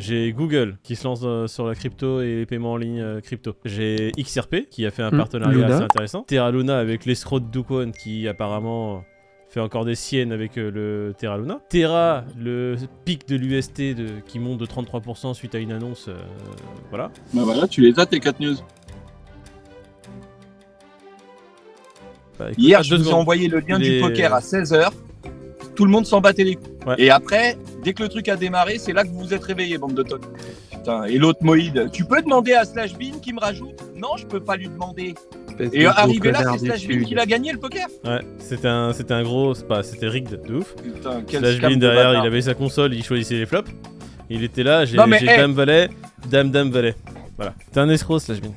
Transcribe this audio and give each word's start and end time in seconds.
J'ai 0.00 0.32
Google 0.32 0.78
qui 0.82 0.96
se 0.96 1.04
lance 1.04 1.20
euh, 1.24 1.46
sur 1.46 1.66
la 1.66 1.74
crypto 1.74 2.20
et 2.22 2.36
les 2.36 2.46
paiements 2.46 2.72
en 2.72 2.76
ligne 2.76 3.00
euh, 3.00 3.20
crypto. 3.20 3.54
J'ai 3.64 4.12
XRP 4.18 4.68
qui 4.70 4.86
a 4.86 4.90
fait 4.90 5.02
un 5.02 5.10
Hmm, 5.10 5.18
partenariat 5.18 5.54
Luna. 5.54 5.74
assez 5.74 5.84
intéressant. 5.84 6.22
Terra 6.22 6.50
Luna 6.50 6.78
avec 6.78 7.04
l'escroc 7.04 7.40
de 7.40 7.46
Dukwon 7.50 7.92
qui 7.92 8.26
apparemment 8.26 9.04
fait 9.50 9.60
encore 9.60 9.84
des 9.84 9.96
siennes 9.96 10.32
avec 10.32 10.56
euh, 10.58 10.70
le 10.70 11.12
Terra 11.18 11.36
Luna. 11.38 11.60
Terra, 11.68 12.24
le 12.38 12.76
pic 13.04 13.28
de 13.28 13.36
l'UST 13.36 13.78
de, 13.94 14.06
qui 14.26 14.38
monte 14.38 14.58
de 14.58 14.66
33% 14.66 15.34
suite 15.34 15.54
à 15.54 15.58
une 15.58 15.72
annonce. 15.72 16.06
euh, 16.08 16.14
voilà. 16.88 17.10
Bah 17.34 17.42
voilà, 17.44 17.66
tu 17.68 17.80
les 17.82 17.98
as 17.98 18.06
tes 18.06 18.20
4 18.20 18.40
news. 18.40 18.54
Bah, 22.38 22.46
écoute, 22.50 22.58
Hier, 22.62 22.82
je 22.82 22.94
vous 22.94 23.08
ai 23.08 23.12
envoyé 23.12 23.48
le 23.48 23.58
lien 23.60 23.78
Les- 23.78 23.96
du 23.96 24.00
poker 24.00 24.32
à 24.32 24.40
16h. 24.40 24.90
Tout 25.74 25.84
le 25.84 25.90
monde 25.90 26.06
s'en 26.06 26.20
battait 26.20 26.44
les 26.44 26.54
couilles. 26.56 26.70
Ouais. 26.86 26.94
Et 26.98 27.10
après, 27.10 27.56
dès 27.82 27.92
que 27.92 28.02
le 28.02 28.08
truc 28.08 28.28
a 28.28 28.36
démarré, 28.36 28.78
c'est 28.78 28.92
là 28.92 29.04
que 29.04 29.08
vous 29.08 29.20
vous 29.20 29.34
êtes 29.34 29.44
réveillés, 29.44 29.78
bande 29.78 29.94
de 29.94 30.02
tonnes. 30.02 30.20
Putain, 30.70 31.04
et 31.04 31.18
l'autre 31.18 31.40
Moïd, 31.42 31.90
tu 31.92 32.04
peux 32.04 32.22
demander 32.22 32.54
à 32.54 32.64
Slash 32.64 32.94
Bean 32.94 33.18
qui 33.20 33.32
me 33.32 33.40
rajoute 33.40 33.82
Non, 33.94 34.16
je 34.16 34.26
peux 34.26 34.40
pas 34.40 34.56
lui 34.56 34.68
demander. 34.68 35.14
Et 35.72 35.86
arrivé 35.86 36.32
là, 36.32 36.42
c'est 36.52 36.66
Slash 36.66 36.86
Bean 36.86 37.04
qui 37.04 37.14
l'a 37.14 37.26
gagné 37.26 37.52
le 37.52 37.58
poker. 37.58 37.86
Ouais, 38.04 38.20
c'était 38.38 38.68
un, 38.68 38.92
c'était 38.92 39.14
un 39.14 39.22
gros. 39.22 39.54
c'est 39.54 39.66
Pas, 39.66 39.82
c'était 39.82 40.08
rigged 40.08 40.42
de 40.42 40.54
ouf. 40.54 40.74
Putain, 40.76 41.22
quel 41.26 41.40
Slash 41.40 41.60
Bean 41.60 41.70
de 41.70 41.76
derrière, 41.76 42.14
il 42.14 42.26
avait 42.26 42.42
sa 42.42 42.54
console, 42.54 42.94
il 42.94 43.04
choisissait 43.04 43.36
les 43.36 43.46
flops. 43.46 43.70
Il 44.30 44.44
était 44.44 44.62
là, 44.62 44.84
j'ai 44.84 44.96
Non, 44.96 45.06
mais, 45.06 45.18
j'ai 45.18 45.28
hey. 45.28 45.38
Dame 45.38 45.52
Valet, 45.52 45.88
Dame 46.30 46.50
Dame 46.50 46.70
Valet. 46.70 46.94
Voilà. 47.36 47.54
T'es 47.72 47.80
un 47.80 47.88
escroc, 47.88 48.20
Slash 48.20 48.40
Bean. 48.40 48.54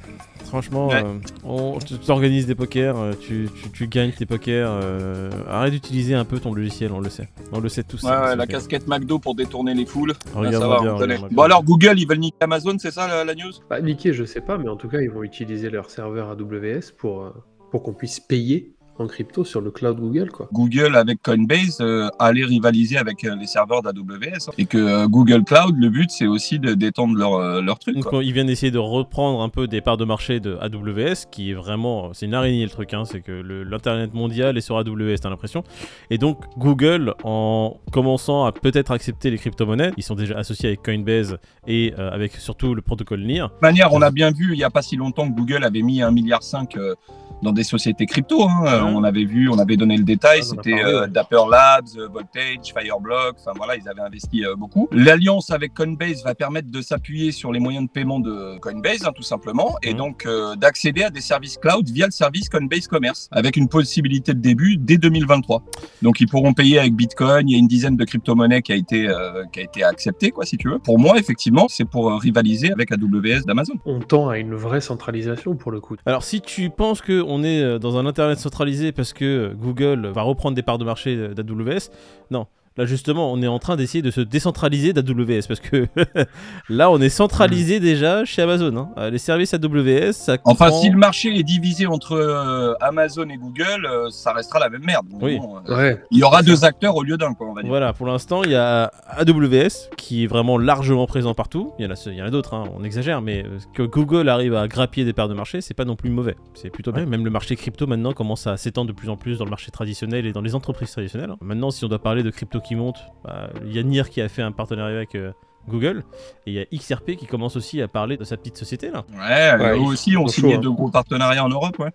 Franchement, 0.54 0.90
Ouais. 0.90 1.04
euh, 1.04 1.18
on- 1.44 1.80
tu 1.80 1.96
t'organises 1.98 2.46
des 2.46 2.54
pokers, 2.54 2.96
euh, 2.96 3.14
tu, 3.20 3.50
tu, 3.60 3.72
tu 3.72 3.88
gagnes 3.88 4.12
tes 4.12 4.28
pokers. 4.28 4.70
euh, 4.84 5.32
arrête 5.50 5.74
d'utiliser 5.74 6.14
un 6.14 6.26
peu 6.26 6.40
ton 6.40 6.54
logiciel, 6.54 6.92
on 6.92 7.00
le 7.00 7.10
sait. 7.10 7.28
On 7.52 7.60
le 7.60 7.70
sait 7.70 7.82
tous. 7.82 8.04
Ouais, 8.04 8.10
ça, 8.10 8.22
ouais, 8.24 8.36
la 8.36 8.46
casquette 8.46 8.88
McDo 8.88 9.18
pour 9.18 9.34
détourner 9.34 9.74
les 9.74 9.88
foules. 9.88 10.14
Là, 10.40 10.52
ça 10.52 10.68
va, 10.68 10.80
bien, 10.82 10.94
on 10.94 10.98
connaît. 11.00 11.16
regarde-moi 11.16 11.30
Bon 11.32 11.42
alors 11.42 11.64
Google, 11.64 11.96
ils 11.98 12.08
veulent 12.08 12.20
niquer 12.20 12.38
Amazon, 12.42 12.76
c'est 12.78 12.92
ça 12.92 13.08
la, 13.08 13.24
la 13.26 13.34
news? 13.34 13.52
Bah, 13.68 13.82
niquer, 13.82 14.14
je 14.14 14.26
sais 14.26 14.42
pas, 14.42 14.60
mais 14.60 14.70
en 14.70 14.76
tout 14.78 14.90
cas, 14.90 15.00
ils 15.02 15.10
vont 15.10 15.24
utiliser 15.24 15.72
leur 15.72 15.90
serveur 15.90 16.30
AWS 16.30 16.92
pour, 17.00 17.23
euh, 17.23 17.32
pour 17.72 17.82
qu'on 17.82 17.94
puisse 17.94 18.20
payer 18.20 18.76
en 19.04 19.08
crypto 19.08 19.44
sur 19.44 19.62
le 19.62 19.72
cloud 19.72 20.00
Google, 20.00 20.32
quoi. 20.32 20.48
Google 20.52 20.96
avec 20.96 21.22
Coinbase 21.22 21.78
euh, 21.82 22.09
allait 22.20 22.46
rivaliser 22.46 22.98
avec 22.98 23.23
euh, 23.23 23.36
les 23.36 23.48
serveurs 23.48 23.82
d'AWS. 23.82 24.52
Et 24.58 24.66
que 24.66 24.78
euh, 24.78 25.08
Google 25.08 25.44
Cloud, 25.44 25.76
le 25.78 25.90
but 25.90 26.10
c'est 26.10 26.28
aussi 26.28 26.60
de 26.60 26.73
d'étendre 26.73 27.18
leur, 27.18 27.36
euh, 27.36 27.62
leur 27.62 27.80
truc. 27.80 27.95
Donc, 27.95 28.06
quoi. 28.06 28.23
ils 28.23 28.34
viennent 28.34 28.48
d'essayer 28.48 28.72
de 28.72 28.80
reprendre 28.80 29.42
un 29.42 29.50
peu 29.50 29.68
des 29.68 29.82
parts 29.82 29.98
de 29.98 30.06
marché 30.06 30.40
de 30.40 30.58
AWS, 30.60 31.30
qui 31.32 31.52
est 31.52 31.54
vraiment, 31.54 32.14
c'est 32.14 32.26
une 32.26 32.34
araignée 32.34 32.64
le 32.64 32.70
truc, 32.70 32.94
hein, 32.94 33.04
c'est 33.06 33.22
que 33.22 33.32
l'internet 33.32 34.14
mondial 34.14 34.58
est 34.58 34.62
sur 34.62 34.78
AWS, 34.78 35.17
t'as 35.22 35.30
l'impression. 35.30 35.64
Et 36.10 36.17
donc 36.17 36.40
Google, 36.58 37.14
en 37.23 37.78
commençant 37.92 38.45
à 38.45 38.52
peut-être 38.52 38.92
accepter 38.92 39.30
les 39.30 39.38
crypto-monnaies, 39.38 39.92
ils 39.98 40.04
sont 40.04 40.16
déjà 40.16 40.38
associés 40.38 40.70
avec 40.70 40.82
Coinbase 40.84 41.38
et 41.67 41.94
euh, 41.98 42.12
avec 42.12 42.34
surtout 42.36 42.76
le 42.76 42.82
protocole 42.82 43.22
NIR. 43.22 43.48
De 43.48 43.54
toute 43.54 43.62
manière, 43.62 43.94
on 43.94 44.02
a 44.02 44.12
bien 44.12 44.32
vu 44.32 44.54
il 44.54 44.58
n'y 44.58 44.64
a 44.64 44.70
pas 44.70 44.82
si 44.82 44.95
longtemps 44.95 45.30
que 45.30 45.36
Google 45.36 45.64
avait 45.64 45.82
mis 45.82 46.00
1,5 46.00 46.12
milliard 46.12 46.42
euh, 46.78 46.95
dans 47.44 47.52
des 47.52 47.63
sociétés 47.63 48.05
crypto. 48.05 48.44
hein. 48.44 48.63
Euh. 48.66 48.81
On 48.83 49.03
avait 49.03 49.25
vu, 49.25 49.49
on 49.49 49.59
avait 49.59 49.77
donné 49.77 49.97
le 49.97 50.03
détail. 50.03 50.39
Ah, 50.41 50.45
C'était 50.45 50.83
euh. 50.83 51.08
Dapper 51.08 51.44
Labs, 51.49 51.86
euh, 51.97 52.08
Voltage, 52.08 52.73
Fireblock. 52.75 53.36
Enfin 53.39 53.52
voilà, 53.55 53.75
ils 53.75 53.88
avaient 53.88 54.02
investi 54.02 54.45
euh, 54.45 54.55
beaucoup. 54.55 54.88
L'alliance 54.91 55.49
avec 55.52 55.73
Coinbase 55.73 56.23
va 56.23 56.36
permettre 56.36 56.71
de 56.71 56.81
s'appuyer 56.81 57.31
sur 57.31 57.52
les 57.52 57.59
moyens 57.59 57.86
de 57.86 57.91
paiement 57.91 58.19
de 58.19 58.58
Coinbase, 58.59 59.05
hein, 59.05 59.11
tout 59.16 59.23
simplement, 59.23 59.75
et 59.83 59.94
donc 59.94 60.25
euh, 60.25 60.55
d'accéder 60.55 61.03
à 61.03 61.09
des 61.09 61.21
services 61.21 61.58
cloud 61.58 61.88
via 61.89 62.05
le 62.05 62.11
service 62.11 62.49
Coinbase 62.49 62.88
Commerce, 62.88 63.27
avec 63.31 63.58
une 63.58 63.67
possibilité 63.67 64.33
de 64.33 64.39
début 64.39 64.77
dès 64.77 64.97
2023. 64.97 65.64
Donc 66.02 66.19
ils 66.19 66.27
pourront 66.27 66.53
payer 66.53 66.80
avec 66.80 66.95
Bitcoin. 66.95 67.47
Il 67.49 67.53
y 67.53 67.55
a 67.55 67.59
une 67.59 67.67
dizaine 67.67 67.97
de 67.97 68.05
crypto-monnaies 68.05 68.61
qui 68.61 68.71
a 68.71 68.75
été 68.75 69.08
euh, 69.08 69.44
qui 69.52 69.59
a 69.59 69.64
été 69.64 69.83
acceptée, 69.83 70.31
quoi, 70.31 70.45
si 70.45 70.58
tu 70.58 70.69
veux. 70.69 70.80
Pour 70.80 70.99
moi, 70.99 71.17
effectivement, 71.17 71.67
c'est 71.69 71.86
pour 71.86 72.11
rivaliser 72.19 72.71
avec 72.71 72.91
AWS 72.91 73.45
d'Amazon. 73.45 73.73
On 73.86 73.99
tend 73.99 74.30
à 74.30 74.38
une 74.38 74.55
vraie 74.55 74.81
centralisation 74.81 75.55
pour 75.55 75.71
le 75.71 75.80
coup. 75.80 75.95
Alors 76.05 76.23
si 76.23 76.41
tu 76.41 76.69
penses 76.69 77.02
qu'on 77.34 77.44
est 77.44 77.62
euh, 77.62 77.80
dans 77.80 77.98
un 77.98 78.06
internet 78.06 78.38
centralisé 78.39 78.92
parce 78.92 79.14
que 79.14 79.54
Google 79.55 80.08
va 80.08 80.21
reprendre 80.21 80.55
des 80.55 80.61
parts 80.61 80.77
de 80.77 80.86
marché 80.86 81.30
d'AWS, 81.30 81.89
non. 82.32 82.45
Là 82.78 82.86
justement, 82.86 83.32
on 83.32 83.42
est 83.42 83.48
en 83.48 83.60
train 83.60 83.76
d'essayer 83.76 84.02
de 84.02 84.10
se 84.11 84.22
décentraliser 84.22 84.94
d'AWS 84.94 85.48
parce 85.48 85.60
que 85.60 85.86
là, 86.70 86.89
on 86.89 87.00
est 87.02 87.10
centralisé 87.10 87.80
déjà 87.80 88.26
chez 88.26 88.42
Amazon. 88.42 88.76
hein. 88.78 88.89
Euh, 88.98 89.10
Les 89.11 89.17
services 89.20 89.54
AWS, 89.54 90.14
ça 90.14 90.38
Enfin, 90.44 90.66
comprend- 90.67 90.82
si 90.82 90.89
le 90.89 90.98
marché 90.98 91.38
est 91.38 91.44
divisé 91.44 91.86
entre 91.86 92.14
euh, 92.14 92.73
Amazon 92.82 93.30
et 93.30 93.38
Google, 93.38 93.86
euh, 93.86 94.10
ça 94.10 94.33
restera 94.33 94.60
la 94.60 94.70
même 94.70 94.83
merde. 94.83 95.06
Oui. 95.22 95.38
bon, 95.38 95.58
euh, 95.70 95.76
Ouais. 95.78 96.02
il 96.12 96.17
y 96.17 96.23
aura 96.23 96.42
deux 96.42 96.66
acteurs 96.66 96.95
au 96.95 97.04
lieu 97.04 97.17
d'un, 97.17 97.33
quoi, 97.33 97.48
on 97.48 97.54
va 97.54 97.62
dire. 97.62 97.70
Voilà, 97.70 97.94
pour 97.94 98.08
l'instant, 98.08 98.44
il 98.44 98.52
y 98.52 98.56
a 98.56 98.92
AWS 99.10 99.89
qui 99.98 100.23
est 100.23 100.28
vraiment 100.28 100.58
largement 100.58 101.06
présent 101.06 101.33
partout. 101.33 101.73
Il 101.80 101.86
y 101.86 102.22
en 102.22 102.26
a, 102.26 102.30
d'autres, 102.30 102.54
hein, 102.56 102.64
on 102.76 102.83
exagère, 102.83 103.22
mais 103.22 103.45
que 103.73 103.83
Google 103.83 104.30
arrive 104.30 104.56
à 104.56 104.67
grappiller 104.67 105.06
des 105.06 105.14
parts 105.14 105.30
de 105.30 105.33
marché, 105.33 105.62
c'est 105.62 105.73
pas 105.73 105.86
non 105.86 105.95
plus 105.95 106.10
mauvais. 106.10 106.36
C'est 106.56 106.70
plutôt 106.70 106.92
bien. 106.92 107.06
Même 107.06 107.23
le 107.23 107.30
marché 107.32 107.56
crypto 107.56 107.86
maintenant 107.88 108.14
commence 108.14 108.48
à 108.48 108.58
s'étendre 108.58 108.88
de 108.88 108.94
plus 108.94 109.10
en 109.10 109.17
plus 109.17 109.38
dans 109.38 109.45
le 109.45 109.50
marché 109.52 109.70
traditionnel 109.72 110.26
et 110.26 110.32
dans 110.33 110.42
les 110.42 110.56
entreprises 110.56 110.92
traditionnelles. 110.92 111.33
Maintenant, 111.42 111.70
si 111.72 111.86
on 111.86 111.88
doit 111.88 112.00
parler 112.02 112.23
de 112.23 112.30
crypto 112.30 112.60
qui 112.64 112.76
monte, 112.76 112.98
bah, 113.24 113.50
il 113.66 113.74
y 113.74 113.80
a 113.80 113.84
NIR 113.84 114.10
qui 114.10 114.22
a 114.22 114.30
fait 114.30 114.42
un 114.42 114.52
partenariat 114.52 114.96
avec 114.98 115.16
euh, 115.16 115.32
Google 115.70 116.04
et 116.46 116.52
il 116.52 116.54
y 116.54 116.60
a 116.60 116.66
XRP 116.66 117.16
qui 117.16 117.26
commence 117.26 117.56
aussi 117.56 117.82
à 117.82 117.88
parler 117.88 118.18
de 118.18 118.24
sa 118.24 118.36
petite 118.38 118.58
société 118.58 118.90
là. 118.90 119.06
Ouais, 119.14 119.64
Ouais, 119.64 119.72
eux 119.74 119.78
ils 119.78 119.88
aussi 119.88 120.18
ont 120.18 120.28
signé 120.28 120.56
chauds, 120.56 120.62
de 120.62 120.68
hein. 120.68 120.74
gros 120.74 120.90
partenariats 120.90 121.44
en 121.46 121.50
Europe, 121.50 121.78
ouais. 121.80 121.92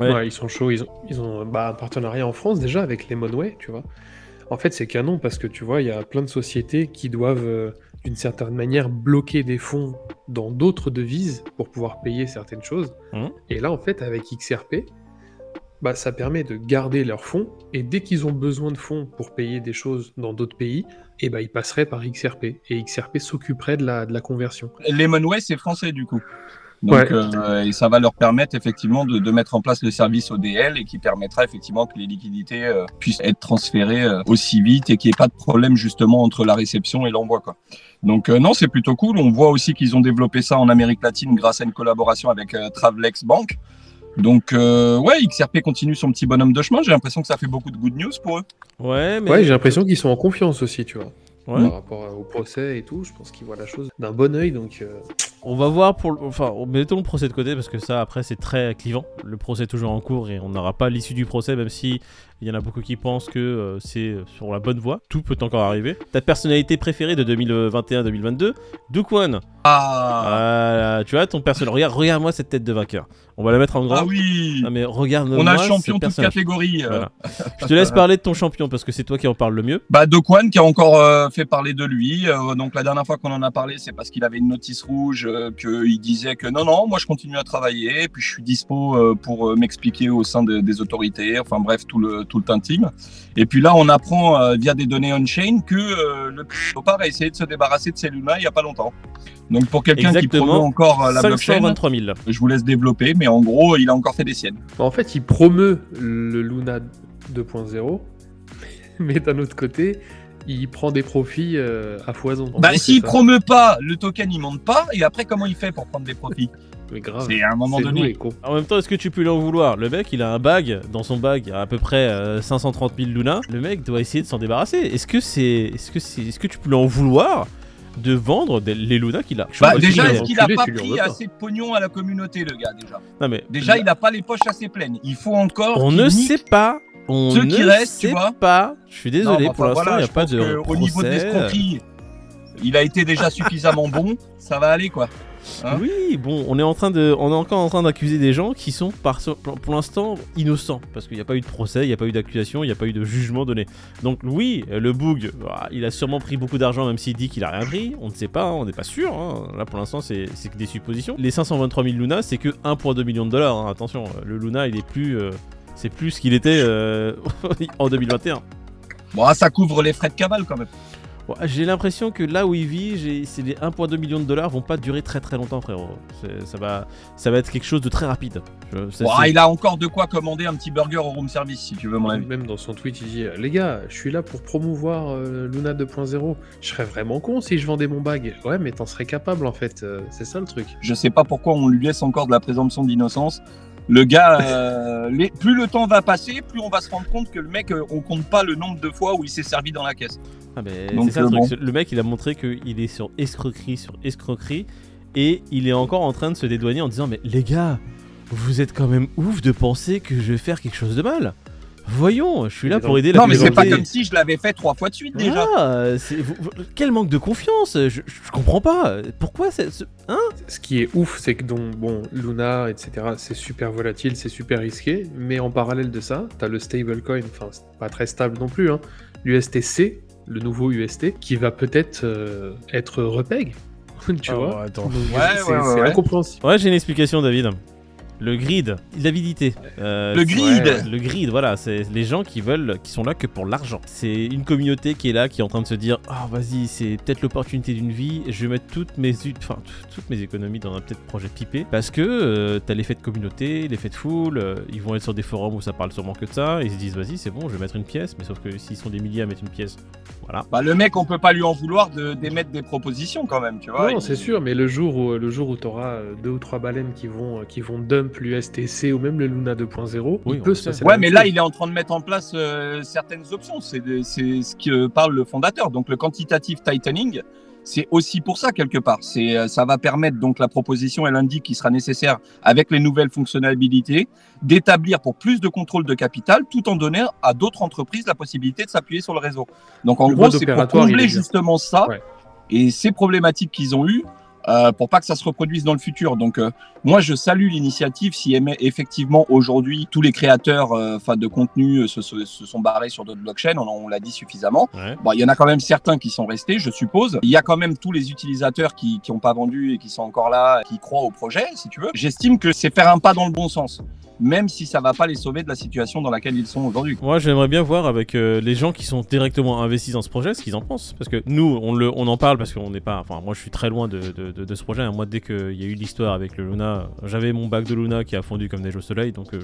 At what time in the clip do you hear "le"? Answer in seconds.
29.82-29.90, 56.12-56.18, 56.96-57.02, 59.24-59.36, 75.52-75.58, 79.54-79.62, 91.98-92.24, 92.46-92.60, 96.30-96.44, 105.98-106.42, 113.80-113.96, 119.76-119.90, 123.50-123.60, 132.40-132.56, 154.68-154.92, 164.26-164.36, 190.40-190.46, 193.88-194.04, 195.54-195.66, 197.38-197.48, 198.42-198.54, 201.20-201.26, 201.60-201.72, 226.48-226.58, 230.26-230.40, 238.20-238.36, 240.14-240.24, 240.90-240.98, 260.62-260.74, 264.54-264.66, 265.14-265.30, 269.18-269.26, 275.14-275.24, 275.88-275.96, 289.12-289.20, 290.08-290.14, 295.74-295.78, 313.26-313.32, 321.74-321.90, 326.36-326.48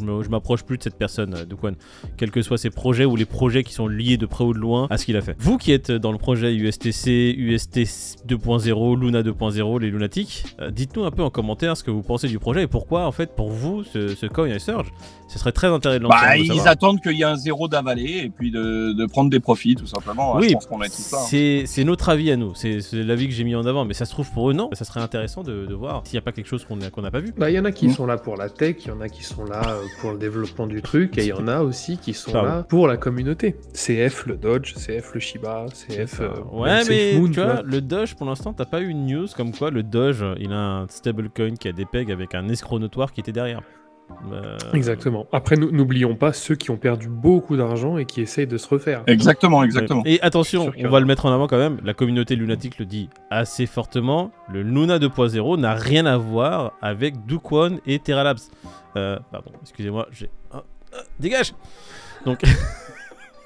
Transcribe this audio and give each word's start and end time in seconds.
je, 0.00 0.28
m'approche 0.28 0.62
plus 0.64 0.78
de 0.78 0.82
cette 0.82 0.96
personne, 0.96 1.34
euh, 1.34 1.44
de 1.44 1.54
Quan. 1.54 1.72
Quels 2.16 2.30
que 2.30 2.42
soient 2.42 2.58
ses 2.58 2.70
projets 2.70 3.04
ou 3.04 3.16
les 3.16 3.24
projets 3.24 3.64
qui 3.64 3.72
sont 3.72 3.88
liés 3.88 4.16
de 4.16 4.26
près 4.26 4.44
ou 4.44 4.52
de 4.52 4.58
loin 4.58 4.86
à 4.90 4.98
ce 4.98 5.04
qu'il 5.04 5.16
a 5.16 5.22
fait. 5.22 5.36
Vous 5.38 5.58
qui 5.58 5.72
êtes 5.72 5.90
dans 5.90 6.12
le 6.12 6.18
projet 6.18 6.54
USTC, 6.54 7.34
UST 7.36 7.78
2.0, 8.26 9.00
Luna 9.00 9.22
2.0, 9.22 9.80
les 9.80 9.90
lunatiques, 9.90 10.44
euh, 10.60 10.70
dites-nous 10.70 11.04
un 11.04 11.10
peu 11.10 11.22
en 11.22 11.30
commentaire 11.30 11.76
ce 11.76 11.84
que 11.84 11.90
vous 11.90 12.02
pensez 12.02 12.28
du 12.28 12.38
projet 12.38 12.62
et 12.62 12.66
pourquoi, 12.66 13.06
en 13.06 13.12
fait, 13.12 13.34
pour 13.34 13.50
vous, 13.50 13.82
ce 14.14 14.26
coin 14.26 14.46
et 14.46 14.58
Surge, 14.58 14.92
ce 15.28 15.38
serait 15.38 15.52
très 15.52 15.66
intéressant 15.68 15.98
de 16.00 16.04
lancer. 16.04 16.16
Bah, 16.24 16.36
ils 16.36 16.46
savoir. 16.46 16.66
attendent 16.68 17.00
qu'il 17.00 17.12
y 17.12 17.22
ait 17.22 17.24
un 17.24 17.36
zéro 17.36 17.68
d'avalé 17.68 18.22
et 18.24 18.30
puis 18.30 18.50
de, 18.50 18.92
de 18.92 19.06
prendre 19.06 19.30
des 19.30 19.40
profits, 19.40 19.74
tout 19.74 19.86
simplement. 19.86 20.36
Oui, 20.36 20.48
je 20.48 20.52
pense 20.54 20.66
qu'on 20.66 20.82
est 20.82 20.88
tout 20.88 20.94
ça. 21.02 21.18
hein. 21.18 21.64
C'est 21.66 21.84
notre 21.84 22.08
avis 22.08 22.30
à 22.30 22.36
nous, 22.36 22.54
c'est 22.54 22.78
l'avis 22.92 23.26
que 23.28 23.34
j'ai 23.34 23.44
mis 23.44 23.54
en 23.54 23.66
avant, 23.66 23.84
mais 23.84 23.94
ça 23.94 24.04
se 24.04 24.10
trouve 24.10 24.30
pour 24.30 24.50
eux 24.50 24.52
non. 24.52 24.68
Ça 24.72 24.84
serait 24.84 25.00
intéressant 25.00 25.42
de, 25.42 25.66
de 25.66 25.74
voir 25.74 26.02
s'il 26.04 26.14
n'y 26.14 26.18
a 26.18 26.22
pas 26.22 26.32
quelque 26.32 26.46
chose 26.48 26.64
qu'on 26.64 26.76
n'a 26.76 27.10
pas 27.10 27.20
vu. 27.20 27.32
Bah, 27.36 27.50
il 27.50 27.54
y 27.54 27.58
en 27.58 27.64
a 27.64 27.72
qui 27.72 27.88
Mm. 27.88 27.92
sont 27.92 28.06
là 28.06 28.16
pour 28.16 28.36
la 28.36 28.48
tech, 28.48 28.76
il 28.80 28.88
y 28.88 28.90
en 28.90 29.00
a 29.00 29.08
qui 29.08 29.22
sont 29.24 29.44
là 29.44 29.62
euh, 29.68 29.82
pour 30.00 30.10
le 30.12 30.18
développement 30.18 30.66
du 30.66 30.80
truc, 30.82 31.18
et 31.18 31.22
il 31.22 31.28
y 31.28 31.32
en 31.32 31.48
a 31.48 31.60
aussi 31.60 31.98
qui 31.98 32.14
sont 32.14 32.32
Pardon. 32.32 32.48
là 32.48 32.62
pour 32.62 32.86
la 32.88 32.96
communauté. 32.96 33.56
CF 33.72 34.26
le 34.26 34.36
Dodge, 34.36 34.74
CF 34.74 35.12
le 35.14 35.20
Shiba, 35.20 35.66
CF. 35.72 36.20
euh, 36.20 36.28
ouais, 36.52 36.68
même 36.68 36.86
mais 36.88 37.10
SafeMoon, 37.12 37.30
tu 37.30 37.40
vois, 37.40 37.62
le 37.62 37.80
Doge 37.80 38.14
pour 38.14 38.26
l'instant, 38.26 38.52
t'as 38.52 38.64
pas 38.64 38.80
eu 38.80 38.88
une 38.88 39.06
news 39.06 39.26
comme 39.36 39.52
quoi 39.52 39.70
le 39.70 39.82
Doge 39.82 40.24
il 40.40 40.52
a 40.52 40.56
un 40.56 40.88
stablecoin 40.88 41.54
qui 41.56 41.68
a 41.68 41.72
des 41.72 41.84
pegs 41.84 42.10
avec 42.10 42.34
un 42.34 42.48
escroc 42.48 42.78
notoire 42.78 43.12
qui 43.12 43.20
était 43.20 43.32
derrière. 43.32 43.60
Euh, 44.32 44.56
Exactement. 44.72 45.26
Après, 45.32 45.56
nous- 45.56 45.70
n'oublions 45.70 46.14
pas 46.14 46.32
ceux 46.32 46.54
qui 46.54 46.70
ont 46.70 46.76
perdu 46.76 47.08
beaucoup 47.08 47.56
d'argent 47.56 47.98
et 47.98 48.04
qui 48.04 48.20
essayent 48.20 48.46
de 48.46 48.58
se 48.58 48.68
refaire. 48.68 49.02
Exactement, 49.06 49.62
exactement. 49.64 50.02
Et 50.06 50.20
attention, 50.22 50.72
on 50.78 50.88
va 50.88 51.00
le 51.00 51.06
mettre 51.06 51.26
en 51.26 51.32
avant 51.32 51.46
quand 51.46 51.58
même, 51.58 51.78
la 51.84 51.94
communauté 51.94 52.36
lunatique 52.36 52.78
le 52.78 52.84
dit 52.86 53.08
assez 53.30 53.66
fortement, 53.66 54.30
le 54.52 54.62
Luna 54.62 54.98
2.0 54.98 55.58
n'a 55.58 55.74
rien 55.74 56.06
à 56.06 56.16
voir 56.16 56.72
avec 56.80 57.24
Dukwon 57.26 57.78
et 57.86 57.98
Terra 57.98 58.24
Labs. 58.24 58.38
Euh, 58.96 59.18
pardon, 59.32 59.50
excusez-moi, 59.62 60.06
j'ai... 60.12 60.30
dégage 61.18 61.54
Donc, 62.24 62.40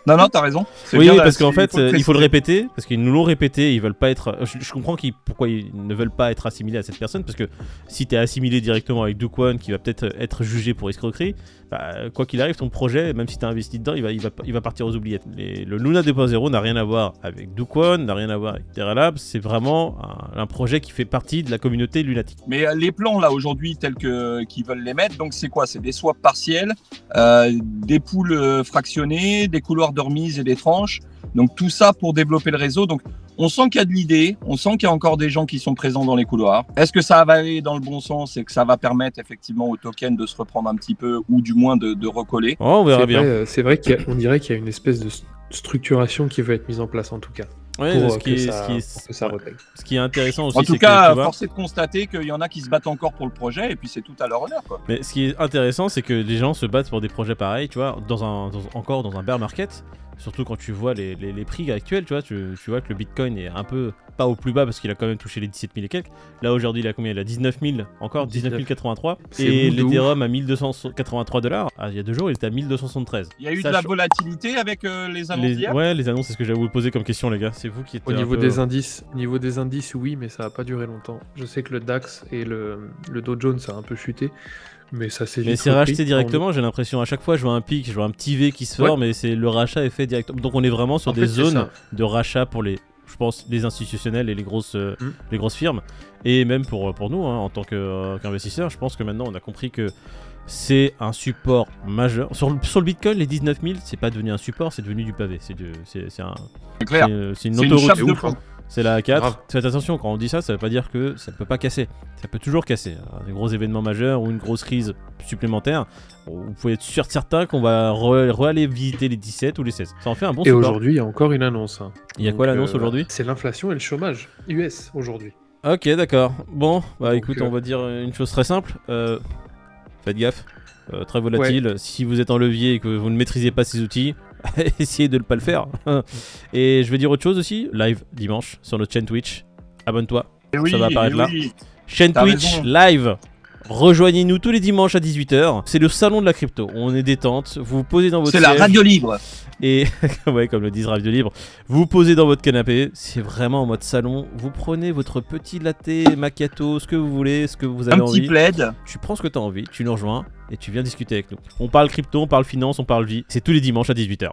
Non, 0.09 0.17
non, 0.17 0.29
t'as 0.29 0.41
raison. 0.41 0.65
Oui, 0.93 1.01
bien, 1.01 1.17
parce 1.17 1.37
qu'en 1.39 1.53
fait, 1.53 1.71
il 1.97 2.03
faut 2.03 2.13
le 2.13 2.19
répéter, 2.19 2.67
parce 2.75 2.87
qu'ils 2.87 3.01
nous 3.03 3.13
l'ont 3.13 3.23
répété, 3.23 3.75
ils 3.75 3.81
veulent 3.81 3.95
pas 3.95 4.11
être. 4.11 4.39
Je, 4.43 4.59
je 4.61 4.73
comprends 4.73 4.97
pourquoi 5.25 5.49
ils 5.49 5.71
ne 5.75 5.95
veulent 5.95 6.11
pas 6.11 6.31
être 6.31 6.47
assimilés 6.47 6.79
à 6.79 6.83
cette 6.83 6.99
personne, 6.99 7.25
parce 7.25 7.37
que 7.37 7.49
si 7.89 8.07
t'es 8.07 8.17
assimilé 8.17 8.61
directement 8.61 9.03
avec 9.03 9.17
Dukwon, 9.19 9.59
qui 9.59 9.71
va 9.71 9.79
peut-être 9.79 10.07
être 10.19 10.43
jugé 10.45 10.75
pour 10.75 10.89
escroquerie, 10.91 11.35
bah, 11.71 11.95
quoi 12.15 12.25
qu'il 12.25 12.41
arrive, 12.41 12.57
ton 12.57 12.71
projet, 12.71 13.13
même 13.13 13.29
si 13.29 13.37
t'as 13.39 13.49
investi 13.49 13.79
dedans, 13.79 13.93
il 13.95 14.03
va, 14.03 14.11
il 14.13 14.21
va, 14.21 14.31
il 14.47 14.53
va 14.55 14.61
partir 14.63 14.87
aux 14.87 14.97
oubliettes. 14.97 15.25
Les- 15.37 15.65
le 15.67 15.77
Luna 15.77 16.01
2.0 16.03 16.51
n'a 16.51 16.61
rien 16.61 16.77
à 16.77 16.83
voir 16.85 17.13
avec 17.23 17.55
Dukwon, 17.55 17.99
n'a 17.99 18.15
rien 18.15 18.31
à 18.31 18.37
voir 18.39 18.55
avec 18.55 18.73
Terra 18.73 18.95
Labs, 18.95 19.19
c'est 19.19 19.39
vraiment 19.39 19.99
un, 20.35 20.41
un 20.41 20.47
projet 20.47 20.81
qui 20.81 20.93
fait 20.93 21.05
partie 21.05 21.43
de 21.43 21.51
la 21.51 21.59
communauté 21.59 22.03
lunatique. 22.03 22.39
Mais 22.47 22.67
euh, 22.67 22.75
les 22.75 22.91
plans 22.91 23.21
là 23.21 23.31
aujourd'hui 23.31 23.77
tels 23.77 23.95
que 23.97 24.45
qu'ils 24.45 24.65
veulent 24.65 24.83
les 24.83 24.95
mettre, 24.95 25.17
donc 25.19 25.35
c'est 25.35 25.49
quoi? 25.49 25.67
C'est 25.67 25.81
des 25.81 25.93
swaps 25.93 26.21
partiels, 26.23 26.73
euh, 27.17 27.51
des 27.63 28.01
poules 28.01 28.33
euh, 28.33 28.65
fractionnées, 28.65 29.49
des 29.49 29.61
couloirs 29.61 29.93
de 29.93 29.98
remise 30.01 30.39
et 30.39 30.45
des 30.45 30.57
tranches. 30.57 31.01
Donc 31.35 31.55
tout 31.55 31.71
ça 31.71 31.93
pour 31.93 32.13
développer 32.15 32.51
le 32.51 32.57
réseau. 32.59 32.87
Donc 32.87 33.03
On 33.41 33.49
sent 33.49 33.69
qu'il 33.71 33.79
y 33.79 33.83
a 33.83 33.85
de 33.85 33.93
l'idée, 33.93 34.37
on 34.47 34.57
sent 34.57 34.71
qu'il 34.73 34.83
y 34.85 34.87
a 34.87 34.93
encore 34.93 35.17
des 35.17 35.31
gens 35.31 35.47
qui 35.47 35.61
sont 35.61 35.75
présents 35.75 36.05
dans 36.05 36.17
les 36.17 36.25
couloirs. 36.25 36.65
Est-ce 36.77 36.91
que 36.93 37.01
ça 37.01 37.25
va 37.25 37.35
aller 37.35 37.61
dans 37.63 37.75
le 37.75 37.81
bon 37.81 38.01
sens 38.01 38.37
et 38.37 38.43
que 38.45 38.51
ça 38.51 38.65
va 38.65 38.77
permettre 38.77 39.21
effectivement 39.21 39.69
au 39.69 39.77
token 39.77 40.17
de 40.17 40.27
se 40.27 40.35
reprendre 40.37 40.69
un 40.69 40.75
petit 40.75 40.97
peu 40.97 41.21
ou 41.29 41.41
du 41.41 41.55
moins 41.55 41.77
de, 41.77 41.95
de 41.95 42.09
recoller? 42.09 42.57
Oh, 42.59 42.79
on 42.81 42.85
verra 42.85 43.01
C'est 43.03 43.07
bien. 43.07 43.21
vrai, 43.21 43.29
euh, 43.29 43.47
C'est 43.47 43.63
vrai 43.63 43.79
qu'on 43.79 44.17
dirait 44.17 44.41
qu'il 44.41 44.57
y 44.57 44.59
a 44.59 44.61
une 44.61 44.67
espèce 44.67 44.99
de 44.99 45.09
structuration 45.51 46.27
qui 46.29 46.43
va 46.43 46.55
être 46.55 46.69
mise 46.69 46.81
en 46.81 46.87
place 46.89 47.13
en 47.13 47.21
tout 47.21 47.33
cas. 47.33 47.45
Ouais, 47.79 48.01
pour, 48.01 48.11
ce, 48.13 48.19
qui 48.19 48.33
est, 48.35 48.39
ça, 48.39 48.63
ce, 48.63 48.67
qui 48.67 48.77
est, 48.79 48.93
pour 48.95 49.07
que 49.07 49.13
ça 49.13 49.27
ouais. 49.27 49.33
repelle. 49.35 49.57
ce 49.75 49.85
qui 49.85 49.95
est 49.97 49.99
intéressant 49.99 50.47
aussi, 50.49 50.59
En 50.59 50.63
tout 50.63 50.73
c'est 50.73 50.79
cas, 50.79 51.15
que, 51.15 51.23
force 51.23 51.43
est 51.43 51.47
de 51.47 51.53
constater 51.53 52.07
qu'il 52.09 52.25
y 52.25 52.33
en 52.33 52.41
a 52.41 52.49
qui 52.49 52.61
se 52.61 52.69
battent 52.69 52.87
encore 52.89 53.13
pour 53.13 53.27
le 53.27 53.33
projet 53.33 53.71
et 53.73 53.77
puis 53.77 53.89
c'est 53.89 54.03
tout 54.03 54.17
à 54.19 54.27
leur 54.27 54.43
honneur. 54.43 54.63
Quoi. 54.67 54.81
Mais 54.89 55.03
ce 55.03 55.13
qui 55.13 55.27
est 55.27 55.37
intéressant, 55.41 55.89
c'est 55.89 56.03
que 56.03 56.13
les 56.15 56.37
gens 56.39 56.55
se 56.55 56.67
battent 56.67 56.91
pour 56.91 57.01
des 57.01 57.09
projets 57.09 57.35
pareils, 57.37 57.69
tu 57.69 57.79
vois, 57.79 57.97
dans 58.09 58.25
un, 58.25 58.51
dans- 58.51 58.63
encore 58.75 59.03
dans 59.03 59.17
un 59.17 59.23
bear 59.23 59.39
market. 59.39 59.85
Surtout 60.19 60.45
quand 60.45 60.57
tu 60.57 60.73
vois 60.73 60.95
les, 60.95 61.15
les- 61.15 61.33
les 61.33 61.45
prix 61.45 61.71
actuels, 61.73 62.05
tu 62.05 62.13
vois, 62.13 62.23
tu, 62.23 62.55
tu 62.63 62.71
vois 62.71 62.81
que 62.81 62.89
le 62.89 62.95
Bitcoin 62.97 63.39
est 63.39 63.49
un 63.49 63.65
peu 63.65 63.93
pas 64.17 64.27
au 64.27 64.35
plus 64.35 64.53
bas 64.53 64.65
parce 64.65 64.81
qu'il 64.81 64.91
a 64.91 64.97
quand 64.97 65.07
même 65.07 65.17
touché 65.17 65.39
les 65.41 65.47
17 65.47 65.71
000 65.77 65.85
et 65.85 65.89
quelques. 65.89 66.09
Là 66.43 66.53
aujourd'hui, 66.53 66.83
il 66.83 66.89
a 66.89 66.93
combien? 66.93 67.13
Il 67.13 67.19
a 67.21 67.25
19 67.25 67.59
000 67.63 67.77
encore, 68.01 68.27
19 68.27 68.53
19 68.55 68.67
083. 68.67 69.19
C'est 69.31 69.45
Et 69.47 69.71
l'Ethereum 69.71 70.21
à 70.23 70.27
1283 70.29 71.41
dollars. 71.41 71.69
Ah, 71.79 71.89
il 71.91 71.97
y 71.97 72.01
a 72.01 72.03
deux 72.03 72.15
jours, 72.15 72.29
il 72.31 72.35
était 72.35 72.47
à 72.47 72.51
1273. 72.51 73.29
Il 73.39 73.45
y 73.45 73.49
a 73.49 73.53
eu 73.53 73.63
Ça 73.63 73.69
de 73.69 73.75
la 73.75 73.81
volatilité 73.81 74.57
avec 74.57 74.85
euh, 74.85 75.07
les 75.09 75.31
annonces 75.31 75.45
Les, 75.47 75.69
ouais, 75.69 75.95
les 75.95 76.09
annonces, 76.09 76.27
c'est 76.27 76.33
ce 76.33 76.39
que 76.39 76.45
j'allais 76.45 76.59
vous 76.59 76.69
poser 76.69 76.91
comme 76.91 77.05
question, 77.05 77.31
les 77.31 77.39
gars. 77.39 77.53
C'est 77.53 77.69
vous 77.69 77.85
qui 77.85 77.99
êtes 77.99 78.03
Au 78.09 78.13
niveau 78.13 78.35
peu- 78.35 78.41
des 78.41 78.59
indices, 78.59 79.05
au 79.13 79.17
niveau 79.17 79.39
des 79.39 79.59
indices, 79.59 79.95
oui, 79.95 80.17
mais 80.17 80.29
ça 80.29 80.43
va 80.43 80.51
pas 80.51 80.65
durer 80.65 80.87
longtemps. 80.87 81.21
Je 81.37 81.45
sais 81.45 81.63
que 81.63 81.73
le 81.73 81.79
DAX 81.81 82.25
et 82.33 82.45
le, 82.45 82.91
le 83.11 83.23
Dow 83.23 83.37
Jones 83.39 83.61
ça 83.61 83.73
a 83.73 83.77
un 83.77 83.83
peu 83.83 83.95
chuté, 83.95 84.31
mais 84.93 85.09
ça 85.11 85.27
s'est 85.27 85.43
Mais 85.43 85.53
vite 85.53 85.61
c'est 85.61 85.71
racheté 85.71 86.05
directement, 86.05 86.53
j'ai 86.53 86.61
l'impression. 86.61 87.01
À 87.01 87.05
chaque 87.05 87.21
fois, 87.23 87.37
je 87.37 87.43
vois 87.43 87.53
un 87.55 87.61
pic, 87.61 87.87
je 87.87 87.93
vois 87.93 88.05
un 88.05 88.11
petit 88.11 88.37
V 88.37 88.53
qui 88.53 88.65
se 88.67 88.81
Ouais. 88.81 88.89
forme 88.89 89.03
et 89.05 89.13
c'est 89.13 89.35
le 89.35 89.49
rachat 89.49 89.85
est 89.85 89.91
fait 89.91 90.07
directement. 90.07 90.41
Donc 90.41 90.55
on 90.55 90.63
est 90.65 90.71
vraiment 90.71 90.99
sur 90.99 91.11
En 91.11 91.15
des 91.15 91.23
fait, 91.23 91.27
zones 91.27 91.69
de 91.93 92.03
rachat 92.05 92.47
pour 92.47 92.63
les, 92.63 92.79
je 93.07 93.17
pense, 93.17 93.47
les 93.49 93.65
institutionnels 93.65 94.29
et 94.31 94.35
les 94.35 94.43
grosses, 94.43 94.75
euh, 94.77 94.97
Mm. 95.01 95.11
les 95.33 95.39
grosses 95.39 95.55
firmes. 95.57 95.81
Et 96.25 96.45
même 96.45 96.65
pour, 96.65 96.95
pour 96.95 97.11
nous, 97.11 97.25
hein, 97.27 97.37
en 97.39 97.49
tant 97.51 97.65
que, 97.65 97.75
euh, 97.75 98.19
qu'investisseurs, 98.19 98.71
je 98.71 98.79
pense 98.79 98.97
que 98.97 99.03
maintenant 99.03 99.25
on 99.29 99.35
a 99.35 99.41
compris 99.41 99.71
que 99.71 99.89
c'est 100.47 100.95
un 100.99 101.13
support 101.13 101.67
majeur. 101.87 102.35
Sur 102.35 102.49
le, 102.51 102.57
sur 102.63 102.81
le 102.81 102.87
Bitcoin, 102.87 103.19
les 103.19 103.27
19 103.27 103.59
000, 103.63 103.75
c'est 103.85 103.99
pas 103.99 104.09
devenu 104.09 104.33
un 104.33 104.39
support, 104.39 104.73
c'est 104.73 104.81
devenu 104.83 105.05
du 105.05 105.13
pavé. 105.13 105.39
C'est 105.41 105.53
un- 106.23 106.35
euh, 106.93 107.35
une 107.45 107.53
une 107.55 107.61
autoroute. 107.73 107.87
chape 107.87 107.99
de 107.99 108.13
plomb. 108.15 108.35
C'est 108.69 108.83
la 108.83 109.01
A4. 109.01 109.19
Grave. 109.21 109.37
Faites 109.51 109.65
attention, 109.65 109.97
quand 109.97 110.13
on 110.13 110.17
dit 110.19 110.29
ça, 110.29 110.43
ça 110.43 110.53
veut 110.53 110.59
pas 110.59 110.69
dire 110.69 110.91
que 110.91 111.17
ça 111.17 111.33
ne 111.33 111.37
peut 111.37 111.47
pas 111.47 111.57
casser. 111.59 111.89
Ça 112.21 112.29
peut 112.29 112.39
toujours 112.39 112.65
casser. 112.67 112.97
Un 113.19 113.25
des 113.25 113.33
gros 113.33 113.49
événements 113.49 113.81
majeurs 113.83 114.21
ou 114.23 114.31
une 114.31 114.37
grosse 114.39 114.63
crise 114.63 114.95
supplémentaire, 115.25 115.87
vous 116.27 116.53
pouvez 116.61 116.75
être 116.75 116.83
sûr 116.83 117.07
certain 117.07 117.47
qu'on 117.47 117.61
va 117.63 117.91
re- 117.93 118.31
re-aller 118.31 118.67
visiter 118.67 119.09
les 119.09 119.17
17 119.17 119.59
ou 119.59 119.63
les 119.63 119.71
16. 119.71 119.95
Ça 120.05 120.11
en 120.11 120.15
fait 120.15 120.27
un 120.27 120.35
bon 120.35 120.43
Et 120.45 120.51
aujourd'hui, 120.53 120.93
il 120.93 120.97
y 120.97 121.01
a 121.01 121.05
encore 121.05 121.33
une 121.33 121.43
annonce. 121.43 121.81
hein. 121.81 121.93
Il 122.19 122.25
y 122.25 122.29
a 122.29 122.31
Donc, 122.31 122.37
quoi 122.39 122.47
l'annonce 122.47 122.73
euh, 122.75 122.77
aujourd'hui? 122.77 123.07
C'est 123.09 123.25
l'inflation 123.25 123.71
et 123.71 123.75
le 123.75 123.81
chômage 123.81 124.29
US 124.49 124.91
aujourd'hui. 124.95 125.33
Ok, 125.67 125.89
d'accord. 125.97 126.33
Bon, 126.53 126.83
bah 127.01 127.09
Donc, 127.11 127.19
écoute, 127.19 127.39
euh, 127.41 127.45
on 127.45 127.51
va 127.51 127.61
dire 127.61 127.81
une 127.89 128.13
chose 128.13 128.31
très 128.31 128.45
simple. 128.45 128.75
Euh, 128.91 129.19
faites 130.05 130.17
gaffe. 130.19 130.45
Euh, 130.93 131.05
très 131.05 131.21
volatile. 131.21 131.75
Si 131.77 132.05
vous 132.05 132.21
êtes 132.21 132.31
en 132.31 132.39
levier 132.39 132.75
et 132.75 132.81
que 132.81 132.89
vous 132.89 133.11
ne 133.11 133.17
maîtrisez 133.17 133.51
pas 133.51 133.65
ces 133.65 133.81
outils, 133.81 134.15
essayez 134.79 135.09
de 135.09 135.19
ne 135.19 135.23
pas 135.23 135.35
le 135.35 135.41
faire. 135.41 135.67
et 136.53 136.83
je 136.85 136.91
vais 136.91 136.99
dire 136.99 137.11
autre 137.11 137.23
chose 137.23 137.39
aussi. 137.39 137.69
Live 137.73 138.05
dimanche 138.13 138.59
sur 138.63 138.79
notre 138.79 138.93
chaîne 138.93 139.07
Twitch. 139.07 139.45
Abonne-toi. 139.87 140.27
Et 140.53 140.59
oui, 140.59 140.71
va 140.73 140.87
apparaître 140.87 141.15
et 141.15 141.19
là. 141.19 141.29
oui. 141.31 141.53
Chaîne 141.87 142.13
Twitch 142.13 142.57
raison. 142.57 142.63
live. 142.65 143.17
Rejoignez-nous 143.69 144.39
tous 144.39 144.51
les 144.51 144.61
dimanches 144.61 144.95
à 144.95 144.99
18h. 144.99 145.63
C'est 145.67 145.79
le 145.79 145.89
salon 145.89 146.21
de 146.21 146.27
la 146.27 146.33
crypto. 146.33 146.71
On 146.75 146.95
est 146.95 147.03
détente. 147.03 147.59
Vous 147.61 147.79
vous 147.79 147.85
posez 147.85 148.09
dans 148.11 148.21
votre 148.21 148.33
C'est 148.33 148.41
la 148.41 148.55
radio 148.55 148.81
libre. 148.83 149.19
et 149.61 149.85
ouais, 150.27 150.49
comme 150.49 150.63
le 150.63 150.71
disent 150.71 150.87
Radio 150.87 151.11
Libre, 151.11 151.33
vous 151.69 151.81
vous 151.81 151.87
posez 151.87 152.15
dans 152.15 152.25
votre 152.25 152.41
canapé. 152.41 152.91
C'est 152.95 153.21
vraiment 153.21 153.63
en 153.63 153.67
mode 153.67 153.83
salon. 153.83 154.27
Vous 154.39 154.51
prenez 154.51 154.91
votre 154.91 155.21
petit 155.21 155.59
latte, 155.59 155.91
macchiato, 156.17 156.79
ce 156.79 156.87
que 156.87 156.97
vous 156.97 157.11
voulez, 157.11 157.47
ce 157.47 157.57
que 157.59 157.67
vous 157.67 157.89
avez 157.91 158.01
Un 158.01 158.05
petit 158.05 158.21
envie. 158.21 158.27
plaid. 158.29 158.73
Tu 158.87 158.97
prends 158.99 159.17
ce 159.17 159.23
que 159.23 159.29
tu 159.29 159.39
as 159.39 159.43
envie, 159.43 159.65
tu 159.71 159.85
nous 159.85 159.93
rejoins 159.93 160.25
et 160.51 160.57
tu 160.57 160.71
viens 160.71 160.83
discuter 160.83 161.17
avec 161.17 161.31
nous. 161.31 161.39
On 161.61 161.69
parle 161.69 161.89
crypto, 161.91 162.23
on 162.23 162.27
parle 162.27 162.45
finance, 162.45 162.79
on 162.79 162.85
parle 162.85 163.05
vie. 163.05 163.25
C'est 163.29 163.45
tous 163.45 163.53
les 163.53 163.61
dimanches 163.61 163.91
à 163.91 163.95
18h. 163.95 164.31